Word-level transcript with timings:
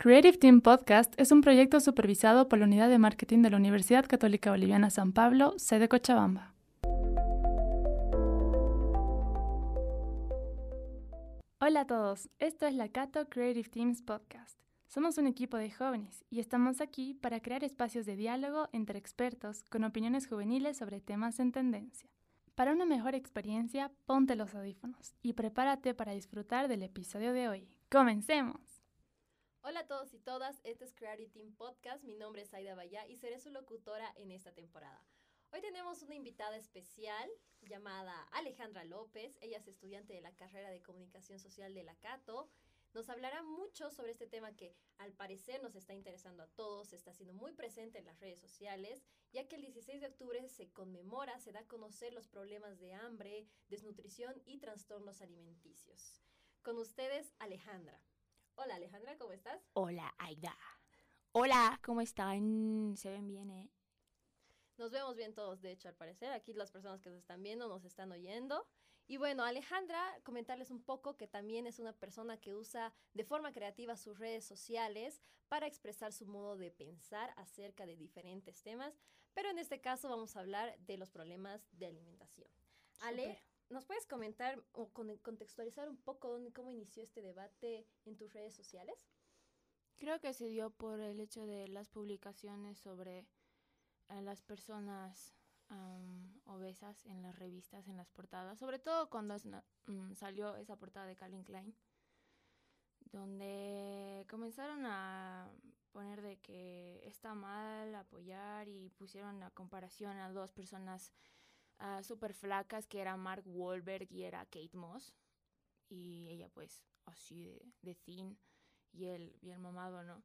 Creative 0.00 0.38
Team 0.38 0.60
Podcast 0.60 1.12
es 1.16 1.32
un 1.32 1.40
proyecto 1.40 1.80
supervisado 1.80 2.48
por 2.48 2.60
la 2.60 2.66
Unidad 2.66 2.88
de 2.88 2.98
Marketing 2.98 3.42
de 3.42 3.50
la 3.50 3.56
Universidad 3.56 4.06
Católica 4.06 4.52
Boliviana 4.52 4.90
San 4.90 5.12
Pablo, 5.12 5.54
sede 5.56 5.88
Cochabamba. 5.88 6.54
Hola 11.58 11.80
a 11.80 11.86
todos, 11.88 12.28
esto 12.38 12.68
es 12.68 12.74
la 12.74 12.90
Cato 12.90 13.28
Creative 13.28 13.68
Teams 13.68 14.02
Podcast. 14.02 14.60
Somos 14.86 15.18
un 15.18 15.26
equipo 15.26 15.56
de 15.56 15.72
jóvenes 15.72 16.24
y 16.30 16.38
estamos 16.38 16.80
aquí 16.80 17.14
para 17.14 17.40
crear 17.40 17.64
espacios 17.64 18.06
de 18.06 18.14
diálogo 18.14 18.68
entre 18.70 19.00
expertos 19.00 19.64
con 19.68 19.82
opiniones 19.82 20.28
juveniles 20.28 20.76
sobre 20.76 21.00
temas 21.00 21.40
en 21.40 21.50
tendencia. 21.50 22.08
Para 22.54 22.70
una 22.72 22.86
mejor 22.86 23.16
experiencia, 23.16 23.90
ponte 24.06 24.36
los 24.36 24.54
audífonos 24.54 25.16
y 25.22 25.32
prepárate 25.32 25.92
para 25.92 26.12
disfrutar 26.12 26.68
del 26.68 26.84
episodio 26.84 27.32
de 27.32 27.48
hoy. 27.48 27.68
¡Comencemos! 27.90 28.77
Hola 29.60 29.80
a 29.80 29.86
todos 29.88 30.14
y 30.14 30.20
todas, 30.20 30.60
este 30.62 30.84
es 30.84 30.94
Creative 30.94 31.30
Team 31.30 31.52
Podcast, 31.56 32.04
mi 32.04 32.14
nombre 32.14 32.42
es 32.42 32.54
Aida 32.54 32.76
Bayá 32.76 33.06
y 33.08 33.16
seré 33.16 33.40
su 33.40 33.50
locutora 33.50 34.12
en 34.14 34.30
esta 34.30 34.52
temporada. 34.52 35.04
Hoy 35.50 35.60
tenemos 35.60 36.00
una 36.02 36.14
invitada 36.14 36.56
especial 36.56 37.28
llamada 37.62 38.22
Alejandra 38.30 38.84
López, 38.84 39.36
ella 39.40 39.58
es 39.58 39.66
estudiante 39.66 40.12
de 40.12 40.20
la 40.20 40.34
carrera 40.36 40.70
de 40.70 40.80
Comunicación 40.80 41.40
Social 41.40 41.74
de 41.74 41.82
la 41.82 41.96
Cato. 41.96 42.48
Nos 42.94 43.10
hablará 43.10 43.42
mucho 43.42 43.90
sobre 43.90 44.12
este 44.12 44.28
tema 44.28 44.54
que 44.54 44.76
al 44.96 45.12
parecer 45.12 45.60
nos 45.60 45.74
está 45.74 45.92
interesando 45.92 46.44
a 46.44 46.48
todos, 46.48 46.92
está 46.92 47.12
siendo 47.12 47.34
muy 47.34 47.52
presente 47.52 47.98
en 47.98 48.06
las 48.06 48.20
redes 48.20 48.38
sociales, 48.38 49.02
ya 49.32 49.48
que 49.48 49.56
el 49.56 49.62
16 49.62 50.00
de 50.00 50.06
octubre 50.06 50.48
se 50.48 50.70
conmemora, 50.70 51.40
se 51.40 51.50
da 51.50 51.60
a 51.60 51.66
conocer 51.66 52.12
los 52.12 52.28
problemas 52.28 52.78
de 52.78 52.94
hambre, 52.94 53.48
desnutrición 53.68 54.40
y 54.46 54.58
trastornos 54.58 55.20
alimenticios. 55.20 56.22
Con 56.62 56.78
ustedes, 56.78 57.34
Alejandra. 57.40 58.00
Hola 58.60 58.74
Alejandra, 58.74 59.16
¿cómo 59.16 59.32
estás? 59.32 59.62
Hola 59.74 60.12
Aida. 60.18 60.52
Hola, 61.30 61.78
¿cómo 61.84 62.00
están? 62.00 62.96
Se 62.96 63.08
ven 63.08 63.28
bien, 63.28 63.50
¿eh? 63.50 63.70
Nos 64.78 64.90
vemos 64.90 65.14
bien 65.14 65.32
todos, 65.32 65.62
de 65.62 65.70
hecho, 65.70 65.88
al 65.88 65.94
parecer. 65.94 66.32
Aquí 66.32 66.52
las 66.54 66.72
personas 66.72 67.00
que 67.00 67.08
nos 67.08 67.20
están 67.20 67.40
viendo 67.40 67.68
nos 67.68 67.84
están 67.84 68.10
oyendo. 68.10 68.66
Y 69.06 69.16
bueno, 69.16 69.44
Alejandra, 69.44 70.02
comentarles 70.24 70.72
un 70.72 70.82
poco 70.82 71.16
que 71.16 71.28
también 71.28 71.68
es 71.68 71.78
una 71.78 71.92
persona 71.92 72.40
que 72.40 72.56
usa 72.56 72.92
de 73.14 73.22
forma 73.22 73.52
creativa 73.52 73.96
sus 73.96 74.18
redes 74.18 74.44
sociales 74.44 75.22
para 75.46 75.68
expresar 75.68 76.12
su 76.12 76.26
modo 76.26 76.56
de 76.56 76.72
pensar 76.72 77.32
acerca 77.36 77.86
de 77.86 77.96
diferentes 77.96 78.60
temas, 78.62 78.98
pero 79.34 79.50
en 79.50 79.60
este 79.60 79.80
caso 79.80 80.08
vamos 80.08 80.36
a 80.36 80.40
hablar 80.40 80.76
de 80.80 80.96
los 80.96 81.10
problemas 81.10 81.64
de 81.70 81.86
alimentación. 81.86 82.50
Ale, 83.02 83.40
¿Nos 83.70 83.84
puedes 83.84 84.06
comentar 84.06 84.62
o 84.72 84.88
contextualizar 84.92 85.88
un 85.88 85.98
poco 85.98 86.38
cómo 86.54 86.70
inició 86.70 87.02
este 87.02 87.20
debate 87.20 87.86
en 88.06 88.16
tus 88.16 88.32
redes 88.32 88.54
sociales? 88.54 89.10
Creo 89.98 90.20
que 90.20 90.32
se 90.32 90.46
dio 90.48 90.70
por 90.70 91.00
el 91.00 91.20
hecho 91.20 91.44
de 91.44 91.68
las 91.68 91.88
publicaciones 91.88 92.78
sobre 92.78 93.26
las 94.08 94.42
personas 94.42 95.34
obesas 96.44 97.04
en 97.04 97.22
las 97.22 97.38
revistas, 97.38 97.88
en 97.88 97.98
las 97.98 98.08
portadas, 98.10 98.58
sobre 98.58 98.78
todo 98.78 99.10
cuando 99.10 99.36
mm, 99.86 100.14
salió 100.14 100.56
esa 100.56 100.76
portada 100.76 101.06
de 101.06 101.16
Calvin 101.16 101.44
Klein, 101.44 101.76
donde 103.12 104.24
comenzaron 104.30 104.86
a 104.86 105.50
poner 105.92 106.22
de 106.22 106.38
que 106.38 107.02
está 107.06 107.34
mal 107.34 107.94
apoyar 107.94 108.66
y 108.68 108.88
pusieron 108.90 109.40
la 109.40 109.50
comparación 109.50 110.16
a 110.16 110.32
dos 110.32 110.52
personas 110.52 111.12
uh, 111.80 112.02
súper 112.02 112.34
flacas 112.34 112.86
que 112.86 113.00
era 113.00 113.16
Mark 113.16 113.44
Wahlberg 113.46 114.10
y 114.10 114.24
era 114.24 114.44
Kate 114.46 114.76
Moss. 114.76 115.14
Y 115.88 116.28
ella 116.28 116.48
pues 116.48 116.84
así 117.06 117.44
de, 117.44 117.72
de 117.82 117.94
thin 117.94 118.38
y 118.92 119.06
el, 119.06 119.36
y 119.40 119.50
el 119.50 119.58
mamado, 119.58 120.02
¿no? 120.02 120.22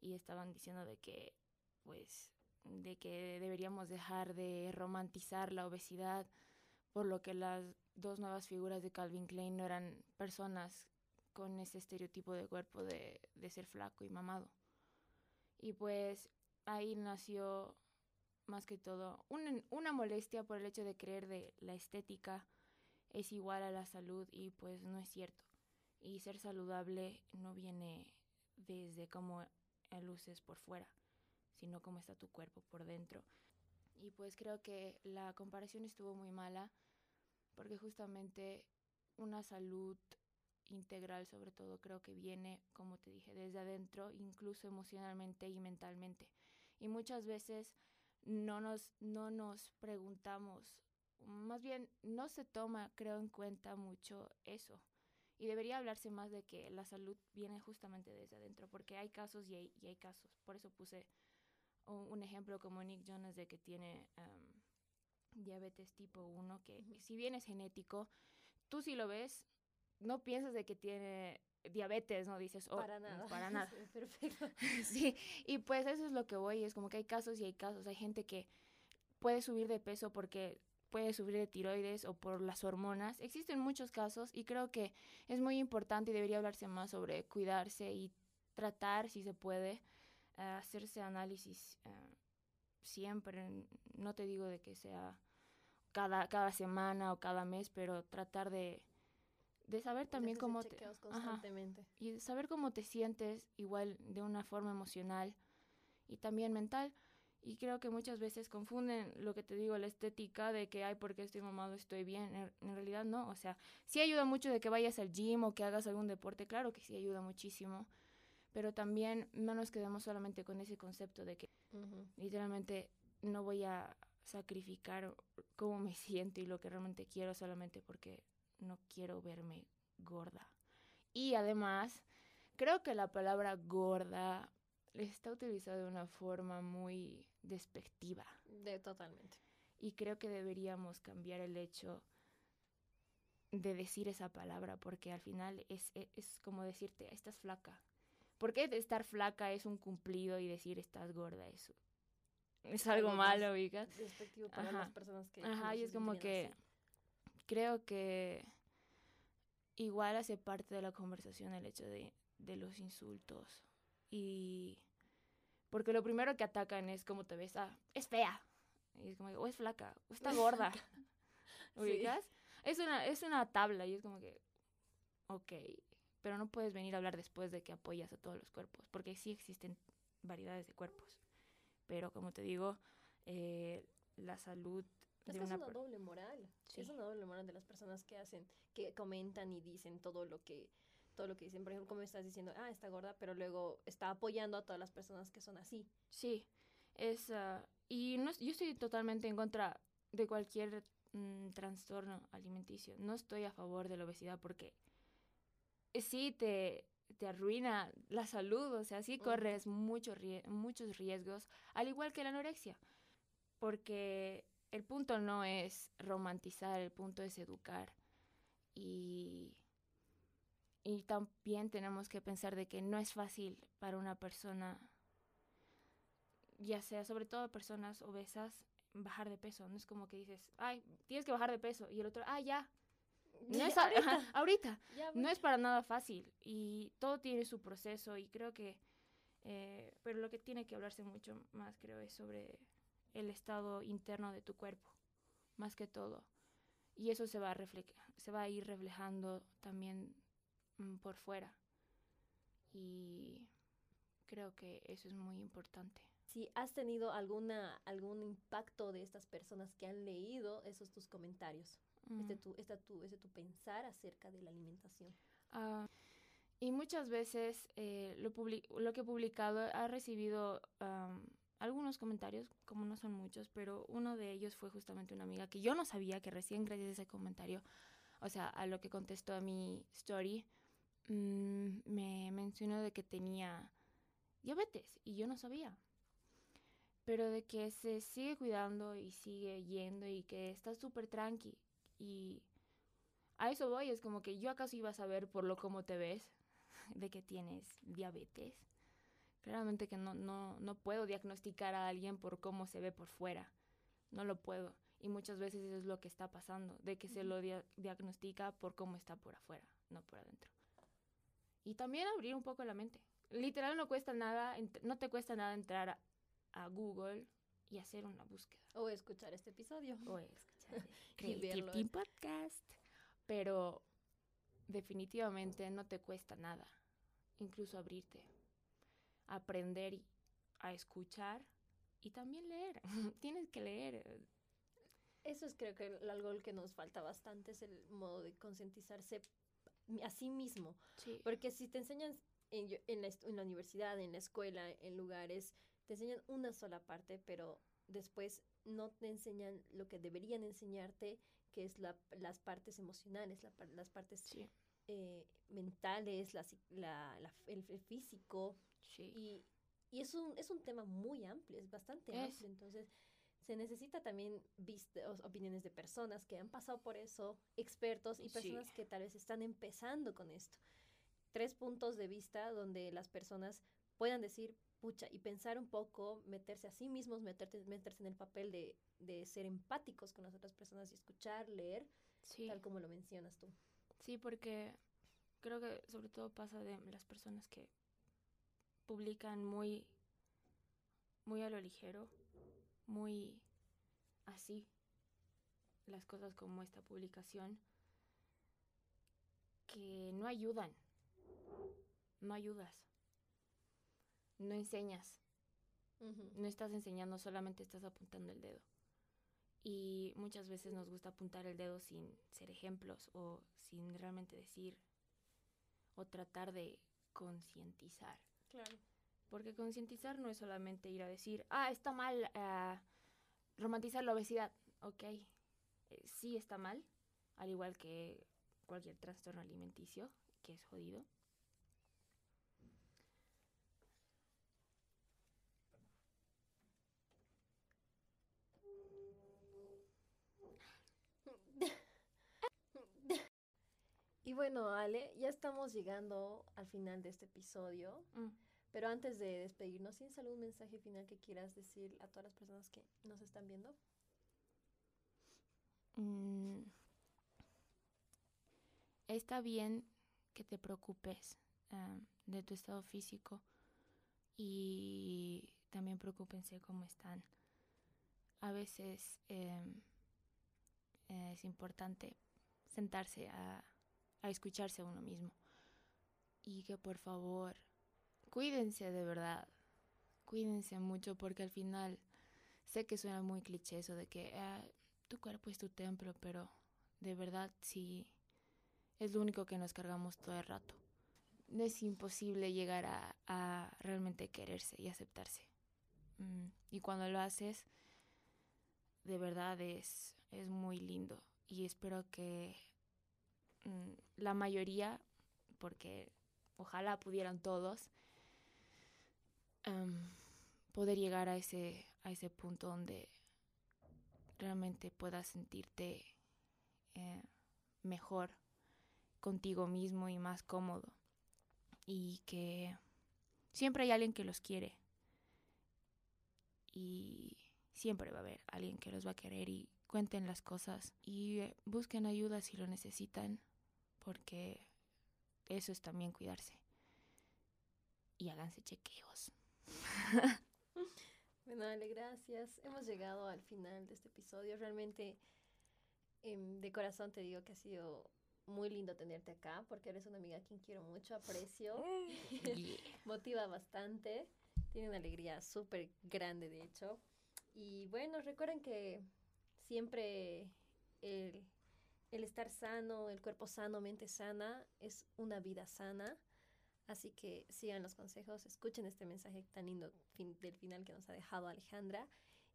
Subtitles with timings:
[0.00, 1.34] Y estaban diciendo de que
[1.82, 2.30] pues
[2.64, 6.26] de que deberíamos dejar de romantizar la obesidad,
[6.92, 10.88] por lo que las dos nuevas figuras de Calvin Klein no eran personas
[11.32, 14.48] con ese estereotipo de cuerpo de, de ser flaco y mamado.
[15.58, 16.28] Y pues
[16.64, 17.76] ahí nació
[18.48, 22.44] más que todo una molestia por el hecho de creer de la estética
[23.10, 25.44] es igual a la salud y pues no es cierto.
[26.00, 28.06] Y ser saludable no viene
[28.56, 29.44] desde cómo
[30.02, 30.86] luces por fuera,
[31.54, 33.22] sino cómo está tu cuerpo por dentro.
[33.98, 36.70] Y pues creo que la comparación estuvo muy mala
[37.54, 38.62] porque justamente
[39.16, 39.96] una salud
[40.68, 46.28] integral sobre todo creo que viene, como te dije, desde adentro, incluso emocionalmente y mentalmente.
[46.78, 47.72] Y muchas veces
[48.26, 50.76] no nos, no nos preguntamos,
[51.20, 54.80] más bien no se toma, creo, en cuenta mucho eso.
[55.38, 59.48] Y debería hablarse más de que la salud viene justamente desde adentro, porque hay casos
[59.48, 60.38] y hay, y hay casos.
[60.44, 61.06] Por eso puse
[61.86, 64.08] un, ejemplo como Nick Jonas de que tiene
[65.32, 68.08] diabetes tipo 1, que si bien es genético,
[68.68, 69.46] tú si lo ves,
[70.00, 71.40] no piensas de que tiene
[71.72, 72.38] diabetes, ¿no?
[72.38, 73.26] Dices, oh, para nada.
[73.26, 73.70] Para nada.
[73.92, 74.48] Perfecto.
[74.84, 77.54] sí, y pues eso es lo que voy, es como que hay casos y hay
[77.54, 77.86] casos.
[77.86, 78.46] Hay gente que
[79.18, 83.18] puede subir de peso porque puede subir de tiroides o por las hormonas.
[83.20, 84.92] Existen muchos casos y creo que
[85.28, 88.12] es muy importante y debería hablarse más sobre cuidarse y
[88.54, 89.82] tratar, si se puede,
[90.36, 92.16] hacerse análisis eh,
[92.82, 93.48] siempre.
[93.94, 95.18] No te digo de que sea
[95.92, 98.82] cada, cada semana o cada mes, pero tratar de
[99.66, 100.76] de saber también cómo te
[101.98, 105.34] y saber cómo te sientes igual de una forma emocional
[106.06, 106.92] y también mental.
[107.42, 110.96] Y creo que muchas veces confunden lo que te digo la estética de que ay
[110.96, 114.68] porque estoy mamado estoy bien en, realidad no o sea sí ayuda mucho de que
[114.68, 117.86] vayas al gym o que hagas algún deporte claro que sí ayuda muchísimo
[118.50, 121.52] pero también no nos quedemos solamente con ese concepto de que
[122.16, 122.90] literalmente
[123.22, 125.14] no voy a sacrificar
[125.54, 128.24] cómo me siento y lo que realmente quiero solamente porque
[128.58, 129.66] no quiero verme
[129.98, 130.50] gorda.
[131.12, 132.02] Y además,
[132.56, 134.50] creo que la palabra gorda
[134.94, 138.26] está utilizada de una forma muy despectiva.
[138.44, 139.38] De totalmente.
[139.78, 142.02] Y creo que deberíamos cambiar el hecho
[143.52, 147.82] de decir esa palabra porque al final es, e, es, como decirte, estás flaca.
[148.38, 151.74] Porque estar flaca es un cumplido y decir estás gorda eso
[152.72, 156.50] es algo, malo, Despectivo para las personas que Ajá, y es como que
[157.46, 158.44] creo que
[159.76, 163.64] igual hace parte de la conversación el hecho de, de los insultos.
[164.10, 164.78] Y
[165.70, 168.40] porque lo primero que atacan es como te ves, ah, es fea.
[168.94, 170.72] Y es como, o es flaca, o está gorda.
[171.74, 172.24] ¿Ubicas?
[172.64, 174.40] Es, una, es una tabla y es como que,
[175.26, 175.52] ok.
[176.22, 179.14] pero no puedes venir a hablar después de que apoyas a todos los cuerpos, porque
[179.14, 179.76] sí existen
[180.22, 181.20] variedades de cuerpos.
[181.86, 182.78] Pero como te digo,
[183.26, 183.86] eh,
[184.16, 184.84] la salud
[185.26, 186.48] Es que es una doble moral.
[186.66, 186.82] Sí.
[186.82, 190.42] Es una doble moral de las personas que hacen, que comentan y dicen todo lo
[190.44, 190.70] que
[191.16, 191.64] todo lo que dicen.
[191.64, 194.92] Por ejemplo, como estás diciendo, ah, está gorda, pero luego está apoyando a todas las
[194.92, 195.88] personas que son así.
[196.10, 196.46] Sí,
[196.94, 199.80] es, ah, y no, yo estoy totalmente en contra
[200.12, 202.94] de cualquier mm, trastorno alimenticio.
[202.98, 204.74] No estoy a favor de la obesidad porque
[205.94, 206.84] sí te,
[207.18, 210.14] te arruina la salud, o sea, sí corres mucho
[210.48, 212.76] muchos riesgos, al igual que la anorexia,
[213.58, 214.44] porque
[214.76, 217.92] el punto no es romantizar, el punto es educar.
[218.74, 219.56] Y,
[220.84, 224.78] y también tenemos que pensar de que no es fácil para una persona
[226.58, 228.64] ya sea sobre todo personas obesas,
[228.94, 229.68] bajar de peso.
[229.68, 231.88] No es como que dices, ay, tienes que bajar de peso.
[231.90, 232.68] Y el otro, ah, ya.
[233.48, 234.80] No es ahorita, ajá, ahorita.
[234.96, 236.32] ya, No es para nada fácil.
[236.42, 238.16] Y todo tiene su proceso.
[238.16, 238.78] Y creo que.
[239.44, 242.58] eh, pero lo que tiene que hablarse mucho más, creo, es sobre
[243.18, 244.92] el estado interno de tu cuerpo.
[245.56, 246.24] Más que todo.
[246.94, 247.86] Y eso se va a, refle-
[248.16, 250.14] se va a ir reflejando también
[250.78, 251.52] mm, por fuera.
[252.72, 253.48] Y
[254.26, 256.00] creo que eso es muy importante.
[256.24, 261.80] si has tenido alguna algún impacto de estas personas que han leído esos tus comentarios,
[262.20, 262.38] este Mm.
[262.40, 265.14] tu, esta tu, ese tu pensar acerca de la alimentación.
[265.52, 265.86] Ah,
[266.60, 268.30] y muchas veces eh, lo,
[268.80, 270.60] lo que he publicado ha recibido
[271.58, 275.60] algunos comentarios, como no son muchos, pero uno de ellos fue justamente una amiga que
[275.60, 277.62] yo no sabía que recién gracias a ese comentario,
[278.20, 280.44] o sea, a lo que contestó a mi story,
[281.08, 283.70] mm, me mencionó de que tenía
[284.42, 285.76] diabetes y yo no sabía.
[287.04, 291.56] Pero de que se sigue cuidando y sigue yendo y que está súper tranqui.
[291.98, 292.42] Y
[293.38, 295.96] a eso voy, es como que yo acaso iba a saber por lo cómo te
[295.96, 296.22] ves,
[296.94, 298.54] de que tienes diabetes.
[299.46, 303.48] Claramente que no, no, no puedo diagnosticar a alguien por cómo se ve por fuera.
[304.10, 304.74] No lo puedo.
[304.98, 308.50] Y muchas veces eso es lo que está pasando, de que se lo dia- diagnostica
[308.50, 310.50] por cómo está por afuera, no por adentro.
[311.64, 313.00] Y también abrir un poco la mente.
[313.30, 315.98] Literal no cuesta nada, no te cuesta nada entrar a,
[316.64, 317.24] a Google
[317.70, 319.96] y hacer una búsqueda O escuchar este episodio.
[320.06, 320.82] o escuchar
[321.18, 322.64] el Podcast.
[323.26, 323.80] Pero
[324.66, 326.66] definitivamente no te cuesta nada,
[327.38, 328.24] incluso abrirte,
[329.26, 330.00] aprender
[330.60, 331.40] a escuchar
[332.02, 332.80] y también leer.
[333.20, 334.02] Tienes que leer.
[335.24, 339.22] Eso es creo que el- algo que nos falta bastante, es el modo de concientizarse
[340.02, 340.74] a sí mismo.
[340.96, 341.20] Sí.
[341.24, 342.16] Porque si te enseñan
[342.50, 342.70] en,
[343.02, 345.54] la, en la universidad, en la escuela, en lugares,
[345.86, 351.18] te enseñan una sola parte, pero después no te enseñan lo que deberían enseñarte,
[351.52, 354.48] que es la- las partes emocionales, la las partes Sí,
[354.86, 358.56] eh, mentales, la, el físico.
[358.86, 359.12] Sí.
[359.14, 359.44] Y,
[359.90, 362.30] y es, un, es un tema muy amplio, es bastante Es.
[362.30, 362.48] amplio.
[362.48, 362.92] Entonces,
[363.46, 364.42] se necesita también
[365.22, 368.34] opiniones de personas que han pasado por eso, expertos y Sí.
[368.34, 370.58] personas que tal vez están empezando con esto.
[371.32, 373.62] Tres puntos de vista donde las personas
[373.98, 378.14] puedan decir, pucha, y pensar un poco, meterse a sí mismos, meterte, meterse en el
[378.16, 381.86] papel de, de ser empáticos con las otras personas y escuchar, leer,
[382.24, 382.46] sí.
[382.48, 383.46] tal como lo mencionas tú.
[384.00, 384.74] Sí, porque
[385.40, 387.68] creo que sobre todo pasa de las personas que
[388.86, 389.86] publican muy,
[391.24, 392.08] muy a lo ligero,
[392.86, 393.38] muy
[394.26, 394.66] así,
[395.86, 397.58] las cosas como esta publicación,
[399.66, 400.72] que no ayudan,
[402.20, 402.72] no ayudas,
[404.38, 405.20] no enseñas,
[406.36, 408.60] no estás enseñando, solamente estás apuntando el dedo.
[409.62, 414.78] Y muchas veces nos gusta apuntar el dedo sin ser ejemplos o sin realmente decir
[415.96, 416.78] o tratar de
[417.12, 418.16] concientizar.
[418.50, 418.76] Claro.
[419.28, 422.80] Porque concientizar no es solamente ir a decir, ah, está mal ah,
[423.58, 424.52] romantizar la obesidad.
[424.80, 425.22] Ok, eh,
[426.04, 426.84] sí está mal,
[427.36, 428.26] al igual que
[428.66, 430.10] cualquier trastorno alimenticio,
[430.42, 431.04] que es jodido.
[444.26, 448.04] Y bueno, Ale, ya estamos llegando al final de este episodio.
[448.14, 448.26] Mm.
[448.72, 452.68] Pero antes de despedirnos, ¿tienes algún mensaje final que quieras decir a todas las personas
[452.68, 453.72] que nos están viendo?
[455.94, 456.62] Mm,
[459.06, 459.86] está bien
[460.34, 461.38] que te preocupes
[461.70, 463.40] ah, de tu estado físico
[464.36, 467.22] y también preocúpense cómo están.
[468.40, 469.82] A veces em,
[471.08, 472.16] es importante
[472.66, 473.64] sentarse a,
[474.22, 475.30] a escucharse a uno mismo
[476.44, 477.56] y que por favor
[478.30, 479.46] cuídense de verdad,
[480.24, 481.98] cuídense mucho porque al final
[482.66, 484.62] sé que suena muy cliché eso de que ah,
[485.08, 486.48] tu cuerpo es tu templo, pero
[487.00, 488.06] de verdad sí
[488.98, 490.74] es lo único que nos cargamos todo el rato.
[491.58, 495.42] Es imposible llegar a, realmente quererse y aceptarse.
[496.18, 497.66] Mm, y cuando lo haces,
[499.04, 501.22] de verdad es, es muy lindo.
[501.48, 502.56] Y espero que
[504.16, 505.00] la mayoría,
[505.58, 506.12] porque
[506.56, 507.90] ojalá pudieran todos,
[509.66, 510.08] um,
[510.72, 513.08] poder llegar a ese, a ese punto donde
[514.38, 516.04] realmente puedas sentirte
[516.94, 517.22] eh,
[517.82, 518.30] mejor
[519.20, 520.88] contigo mismo y más cómodo.
[521.86, 522.76] Y que
[523.52, 524.76] siempre hay alguien que los quiere.
[526.72, 527.36] Y
[527.72, 531.38] siempre va a haber alguien que los va a querer y cuenten las cosas y
[531.38, 533.40] eh, busquen ayuda si lo necesitan,
[534.06, 534.60] porque
[535.48, 536.56] eso es también cuidarse.
[538.18, 539.32] Y háganse chequeos.
[541.44, 542.60] bueno, Ale, gracias.
[542.62, 544.56] Hemos llegado al final de este episodio.
[544.58, 545.18] Realmente,
[546.22, 548.08] eh, de corazón te digo que ha sido
[548.46, 551.74] muy lindo tenerte acá, porque eres una amiga a quien quiero mucho, aprecio,
[553.04, 554.28] motiva bastante,
[554.70, 557.00] tiene una alegría súper grande, de hecho.
[557.56, 559.02] Y bueno, recuerden que
[559.66, 560.46] siempre
[561.02, 561.42] el,
[562.10, 566.16] el estar sano, el cuerpo sano, mente sana, es una vida sana.
[566.86, 571.12] Así que sigan los consejos, escuchen este mensaje tan lindo del final que nos ha
[571.12, 572.08] dejado Alejandra.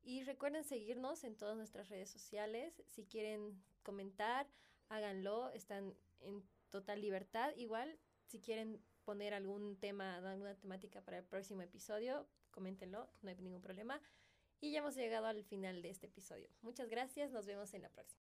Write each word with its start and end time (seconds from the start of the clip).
Y 0.03 0.23
recuerden 0.23 0.63
seguirnos 0.63 1.23
en 1.23 1.35
todas 1.35 1.57
nuestras 1.57 1.89
redes 1.89 2.09
sociales. 2.09 2.81
Si 2.87 3.05
quieren 3.05 3.61
comentar, 3.83 4.47
háganlo. 4.89 5.51
Están 5.51 5.95
en 6.21 6.43
total 6.69 7.01
libertad. 7.01 7.53
Igual, 7.55 7.99
si 8.25 8.39
quieren 8.39 8.81
poner 9.03 9.33
algún 9.33 9.77
tema, 9.77 10.17
alguna 10.17 10.55
temática 10.55 11.01
para 11.01 11.19
el 11.19 11.25
próximo 11.25 11.61
episodio, 11.61 12.27
coméntenlo, 12.51 13.09
no 13.21 13.29
hay 13.29 13.35
ningún 13.35 13.61
problema. 13.61 14.01
Y 14.59 14.71
ya 14.71 14.79
hemos 14.79 14.95
llegado 14.95 15.25
al 15.25 15.43
final 15.43 15.81
de 15.81 15.89
este 15.89 16.07
episodio. 16.07 16.49
Muchas 16.61 16.87
gracias, 16.87 17.31
nos 17.31 17.45
vemos 17.45 17.73
en 17.73 17.81
la 17.81 17.89
próxima. 17.89 18.19